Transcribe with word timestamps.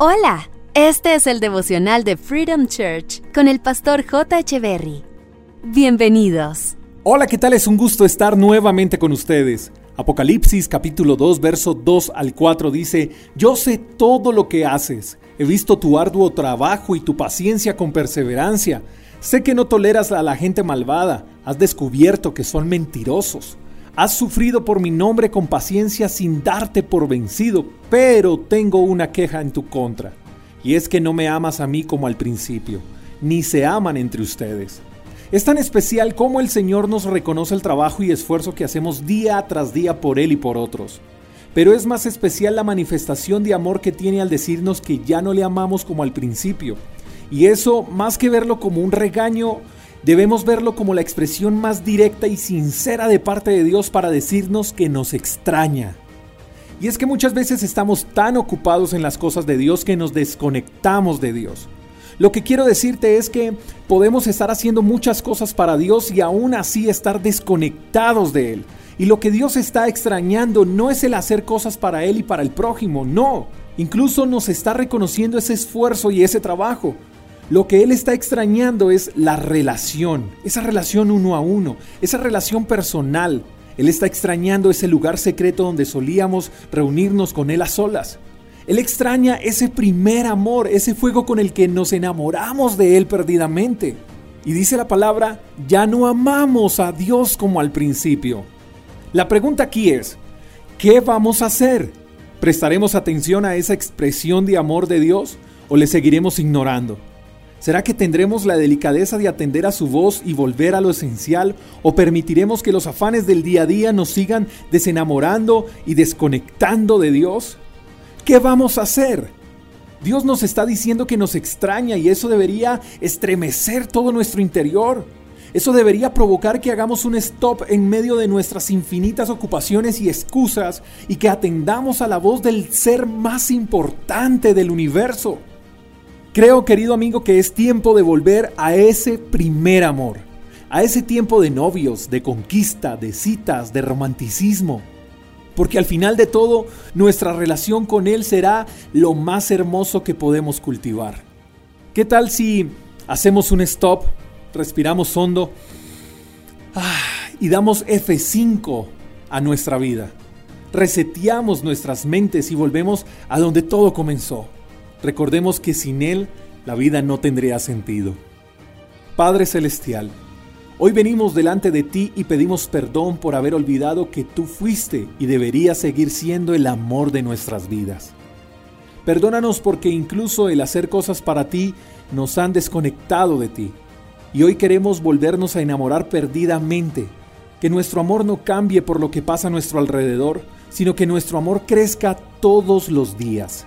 Hola, 0.00 0.48
este 0.74 1.16
es 1.16 1.26
el 1.26 1.40
devocional 1.40 2.04
de 2.04 2.16
Freedom 2.16 2.68
Church 2.68 3.20
con 3.34 3.48
el 3.48 3.58
pastor 3.58 4.06
J. 4.06 4.38
Echeverry. 4.38 5.02
Bienvenidos. 5.64 6.76
Hola, 7.02 7.26
¿qué 7.26 7.36
tal? 7.36 7.52
Es 7.52 7.66
un 7.66 7.76
gusto 7.76 8.04
estar 8.04 8.36
nuevamente 8.36 8.96
con 8.96 9.10
ustedes. 9.10 9.72
Apocalipsis 9.96 10.68
capítulo 10.68 11.16
2, 11.16 11.40
verso 11.40 11.74
2 11.74 12.12
al 12.14 12.32
4 12.32 12.70
dice, 12.70 13.10
Yo 13.34 13.56
sé 13.56 13.78
todo 13.78 14.30
lo 14.30 14.48
que 14.48 14.64
haces, 14.64 15.18
he 15.36 15.44
visto 15.44 15.80
tu 15.80 15.98
arduo 15.98 16.30
trabajo 16.30 16.94
y 16.94 17.00
tu 17.00 17.16
paciencia 17.16 17.76
con 17.76 17.90
perseverancia. 17.90 18.82
Sé 19.18 19.42
que 19.42 19.56
no 19.56 19.66
toleras 19.66 20.12
a 20.12 20.22
la 20.22 20.36
gente 20.36 20.62
malvada, 20.62 21.26
has 21.44 21.58
descubierto 21.58 22.34
que 22.34 22.44
son 22.44 22.68
mentirosos. 22.68 23.58
Has 23.98 24.16
sufrido 24.16 24.64
por 24.64 24.78
mi 24.78 24.92
nombre 24.92 25.28
con 25.28 25.48
paciencia 25.48 26.08
sin 26.08 26.44
darte 26.44 26.84
por 26.84 27.08
vencido, 27.08 27.66
pero 27.90 28.38
tengo 28.38 28.78
una 28.78 29.10
queja 29.10 29.40
en 29.40 29.50
tu 29.50 29.68
contra. 29.68 30.12
Y 30.62 30.76
es 30.76 30.88
que 30.88 31.00
no 31.00 31.12
me 31.12 31.26
amas 31.26 31.58
a 31.58 31.66
mí 31.66 31.82
como 31.82 32.06
al 32.06 32.16
principio, 32.16 32.80
ni 33.20 33.42
se 33.42 33.66
aman 33.66 33.96
entre 33.96 34.22
ustedes. 34.22 34.82
Es 35.32 35.42
tan 35.42 35.58
especial 35.58 36.14
como 36.14 36.38
el 36.38 36.48
Señor 36.48 36.88
nos 36.88 37.06
reconoce 37.06 37.56
el 37.56 37.62
trabajo 37.62 38.04
y 38.04 38.12
esfuerzo 38.12 38.54
que 38.54 38.62
hacemos 38.62 39.04
día 39.04 39.44
tras 39.48 39.74
día 39.74 40.00
por 40.00 40.20
Él 40.20 40.30
y 40.30 40.36
por 40.36 40.56
otros. 40.56 41.00
Pero 41.52 41.74
es 41.74 41.84
más 41.84 42.06
especial 42.06 42.54
la 42.54 42.62
manifestación 42.62 43.42
de 43.42 43.52
amor 43.52 43.80
que 43.80 43.90
tiene 43.90 44.20
al 44.20 44.30
decirnos 44.30 44.80
que 44.80 45.00
ya 45.00 45.22
no 45.22 45.34
le 45.34 45.42
amamos 45.42 45.84
como 45.84 46.04
al 46.04 46.12
principio. 46.12 46.76
Y 47.32 47.46
eso, 47.46 47.82
más 47.82 48.16
que 48.16 48.30
verlo 48.30 48.60
como 48.60 48.80
un 48.80 48.92
regaño, 48.92 49.56
Debemos 50.02 50.44
verlo 50.44 50.74
como 50.74 50.94
la 50.94 51.00
expresión 51.00 51.60
más 51.60 51.84
directa 51.84 52.28
y 52.28 52.36
sincera 52.36 53.08
de 53.08 53.18
parte 53.18 53.50
de 53.50 53.64
Dios 53.64 53.90
para 53.90 54.10
decirnos 54.10 54.72
que 54.72 54.88
nos 54.88 55.12
extraña. 55.12 55.96
Y 56.80 56.86
es 56.86 56.96
que 56.96 57.06
muchas 57.06 57.34
veces 57.34 57.62
estamos 57.62 58.04
tan 58.14 58.36
ocupados 58.36 58.92
en 58.92 59.02
las 59.02 59.18
cosas 59.18 59.46
de 59.46 59.56
Dios 59.56 59.84
que 59.84 59.96
nos 59.96 60.14
desconectamos 60.14 61.20
de 61.20 61.32
Dios. 61.32 61.68
Lo 62.18 62.32
que 62.32 62.42
quiero 62.42 62.64
decirte 62.64 63.16
es 63.16 63.30
que 63.30 63.56
podemos 63.88 64.26
estar 64.26 64.50
haciendo 64.50 64.82
muchas 64.82 65.22
cosas 65.22 65.54
para 65.54 65.76
Dios 65.76 66.10
y 66.10 66.20
aún 66.20 66.54
así 66.54 66.88
estar 66.88 67.20
desconectados 67.20 68.32
de 68.32 68.52
Él. 68.54 68.64
Y 68.98 69.06
lo 69.06 69.20
que 69.20 69.30
Dios 69.30 69.56
está 69.56 69.88
extrañando 69.88 70.64
no 70.64 70.90
es 70.90 71.04
el 71.04 71.14
hacer 71.14 71.44
cosas 71.44 71.76
para 71.76 72.04
Él 72.04 72.18
y 72.18 72.22
para 72.22 72.42
el 72.42 72.50
prójimo, 72.50 73.04
no. 73.04 73.46
Incluso 73.76 74.26
nos 74.26 74.48
está 74.48 74.74
reconociendo 74.74 75.38
ese 75.38 75.52
esfuerzo 75.54 76.10
y 76.10 76.24
ese 76.24 76.40
trabajo. 76.40 76.96
Lo 77.50 77.66
que 77.66 77.82
él 77.82 77.92
está 77.92 78.12
extrañando 78.12 78.90
es 78.90 79.10
la 79.16 79.36
relación, 79.36 80.24
esa 80.44 80.60
relación 80.60 81.10
uno 81.10 81.34
a 81.34 81.40
uno, 81.40 81.76
esa 82.02 82.18
relación 82.18 82.66
personal. 82.66 83.42
Él 83.78 83.88
está 83.88 84.04
extrañando 84.04 84.70
ese 84.70 84.86
lugar 84.86 85.16
secreto 85.16 85.62
donde 85.62 85.86
solíamos 85.86 86.50
reunirnos 86.70 87.32
con 87.32 87.50
él 87.50 87.62
a 87.62 87.66
solas. 87.66 88.18
Él 88.66 88.78
extraña 88.78 89.36
ese 89.36 89.70
primer 89.70 90.26
amor, 90.26 90.68
ese 90.68 90.94
fuego 90.94 91.24
con 91.24 91.38
el 91.38 91.54
que 91.54 91.68
nos 91.68 91.94
enamoramos 91.94 92.76
de 92.76 92.98
él 92.98 93.06
perdidamente. 93.06 93.96
Y 94.44 94.52
dice 94.52 94.76
la 94.76 94.86
palabra, 94.86 95.40
ya 95.66 95.86
no 95.86 96.06
amamos 96.06 96.80
a 96.80 96.92
Dios 96.92 97.38
como 97.38 97.60
al 97.60 97.72
principio. 97.72 98.44
La 99.14 99.26
pregunta 99.26 99.62
aquí 99.62 99.88
es, 99.88 100.18
¿qué 100.76 101.00
vamos 101.00 101.40
a 101.40 101.46
hacer? 101.46 101.90
¿Prestaremos 102.40 102.94
atención 102.94 103.46
a 103.46 103.56
esa 103.56 103.72
expresión 103.72 104.44
de 104.44 104.58
amor 104.58 104.86
de 104.86 105.00
Dios 105.00 105.38
o 105.70 105.78
le 105.78 105.86
seguiremos 105.86 106.38
ignorando? 106.38 106.98
¿Será 107.60 107.82
que 107.82 107.92
tendremos 107.92 108.46
la 108.46 108.56
delicadeza 108.56 109.18
de 109.18 109.26
atender 109.26 109.66
a 109.66 109.72
su 109.72 109.88
voz 109.88 110.22
y 110.24 110.32
volver 110.32 110.74
a 110.74 110.80
lo 110.80 110.90
esencial? 110.90 111.56
¿O 111.82 111.94
permitiremos 111.94 112.62
que 112.62 112.72
los 112.72 112.86
afanes 112.86 113.26
del 113.26 113.42
día 113.42 113.62
a 113.62 113.66
día 113.66 113.92
nos 113.92 114.10
sigan 114.10 114.46
desenamorando 114.70 115.66
y 115.84 115.94
desconectando 115.94 116.98
de 116.98 117.10
Dios? 117.10 117.58
¿Qué 118.24 118.38
vamos 118.38 118.78
a 118.78 118.82
hacer? 118.82 119.30
Dios 120.04 120.24
nos 120.24 120.44
está 120.44 120.66
diciendo 120.66 121.08
que 121.08 121.16
nos 121.16 121.34
extraña 121.34 121.96
y 121.96 122.08
eso 122.08 122.28
debería 122.28 122.80
estremecer 123.00 123.88
todo 123.88 124.12
nuestro 124.12 124.40
interior. 124.40 125.04
Eso 125.52 125.72
debería 125.72 126.14
provocar 126.14 126.60
que 126.60 126.70
hagamos 126.70 127.04
un 127.04 127.16
stop 127.16 127.62
en 127.68 127.88
medio 127.88 128.14
de 128.16 128.28
nuestras 128.28 128.70
infinitas 128.70 129.30
ocupaciones 129.30 130.00
y 130.00 130.08
excusas 130.08 130.82
y 131.08 131.16
que 131.16 131.28
atendamos 131.28 132.02
a 132.02 132.06
la 132.06 132.18
voz 132.18 132.42
del 132.42 132.70
ser 132.70 133.06
más 133.06 133.50
importante 133.50 134.54
del 134.54 134.70
universo. 134.70 135.38
Creo, 136.32 136.64
querido 136.64 136.92
amigo, 136.92 137.24
que 137.24 137.38
es 137.38 137.54
tiempo 137.54 137.96
de 137.96 138.02
volver 138.02 138.52
a 138.58 138.74
ese 138.74 139.18
primer 139.18 139.82
amor, 139.82 140.18
a 140.68 140.82
ese 140.82 141.02
tiempo 141.02 141.40
de 141.40 141.50
novios, 141.50 142.10
de 142.10 142.22
conquista, 142.22 142.96
de 142.96 143.12
citas, 143.12 143.72
de 143.72 143.80
romanticismo. 143.80 144.82
Porque 145.56 145.78
al 145.78 145.86
final 145.86 146.16
de 146.16 146.26
todo, 146.26 146.66
nuestra 146.94 147.32
relación 147.32 147.86
con 147.86 148.06
Él 148.06 148.24
será 148.24 148.66
lo 148.92 149.14
más 149.14 149.50
hermoso 149.50 150.04
que 150.04 150.14
podemos 150.14 150.60
cultivar. 150.60 151.14
¿Qué 151.94 152.04
tal 152.04 152.30
si 152.30 152.68
hacemos 153.06 153.50
un 153.50 153.62
stop, 153.62 154.04
respiramos 154.52 155.16
hondo 155.16 155.50
ah, 156.74 157.00
y 157.40 157.48
damos 157.48 157.86
F5 157.86 158.86
a 159.30 159.40
nuestra 159.40 159.78
vida? 159.78 160.12
Reseteamos 160.74 161.64
nuestras 161.64 162.04
mentes 162.04 162.50
y 162.50 162.54
volvemos 162.54 163.06
a 163.30 163.40
donde 163.40 163.62
todo 163.62 163.94
comenzó 163.94 164.46
Recordemos 165.02 165.60
que 165.60 165.74
sin 165.74 166.02
Él 166.02 166.28
la 166.66 166.74
vida 166.74 167.02
no 167.02 167.18
tendría 167.18 167.58
sentido. 167.58 168.14
Padre 169.16 169.46
Celestial, 169.46 170.10
hoy 170.78 170.92
venimos 170.92 171.34
delante 171.34 171.70
de 171.70 171.82
ti 171.82 172.12
y 172.14 172.24
pedimos 172.24 172.68
perdón 172.68 173.16
por 173.16 173.34
haber 173.34 173.54
olvidado 173.54 174.10
que 174.10 174.24
tú 174.24 174.44
fuiste 174.44 175.08
y 175.18 175.26
deberías 175.26 175.78
seguir 175.78 176.10
siendo 176.10 176.54
el 176.54 176.66
amor 176.66 177.12
de 177.12 177.22
nuestras 177.22 177.68
vidas. 177.68 178.12
Perdónanos 179.04 179.60
porque 179.60 179.88
incluso 179.88 180.50
el 180.50 180.60
hacer 180.60 180.88
cosas 180.88 181.22
para 181.22 181.48
ti 181.48 181.74
nos 182.12 182.36
han 182.36 182.52
desconectado 182.52 183.38
de 183.38 183.48
ti. 183.48 183.72
Y 184.34 184.42
hoy 184.42 184.56
queremos 184.56 185.02
volvernos 185.02 185.56
a 185.56 185.62
enamorar 185.62 186.08
perdidamente. 186.08 187.06
Que 187.60 187.70
nuestro 187.70 188.02
amor 188.02 188.24
no 188.24 188.44
cambie 188.44 188.82
por 188.82 189.00
lo 189.00 189.10
que 189.10 189.22
pasa 189.22 189.48
a 189.48 189.50
nuestro 189.50 189.78
alrededor, 189.78 190.42
sino 190.68 190.94
que 190.94 191.06
nuestro 191.06 191.38
amor 191.38 191.62
crezca 191.66 192.16
todos 192.40 192.90
los 192.90 193.16
días. 193.16 193.66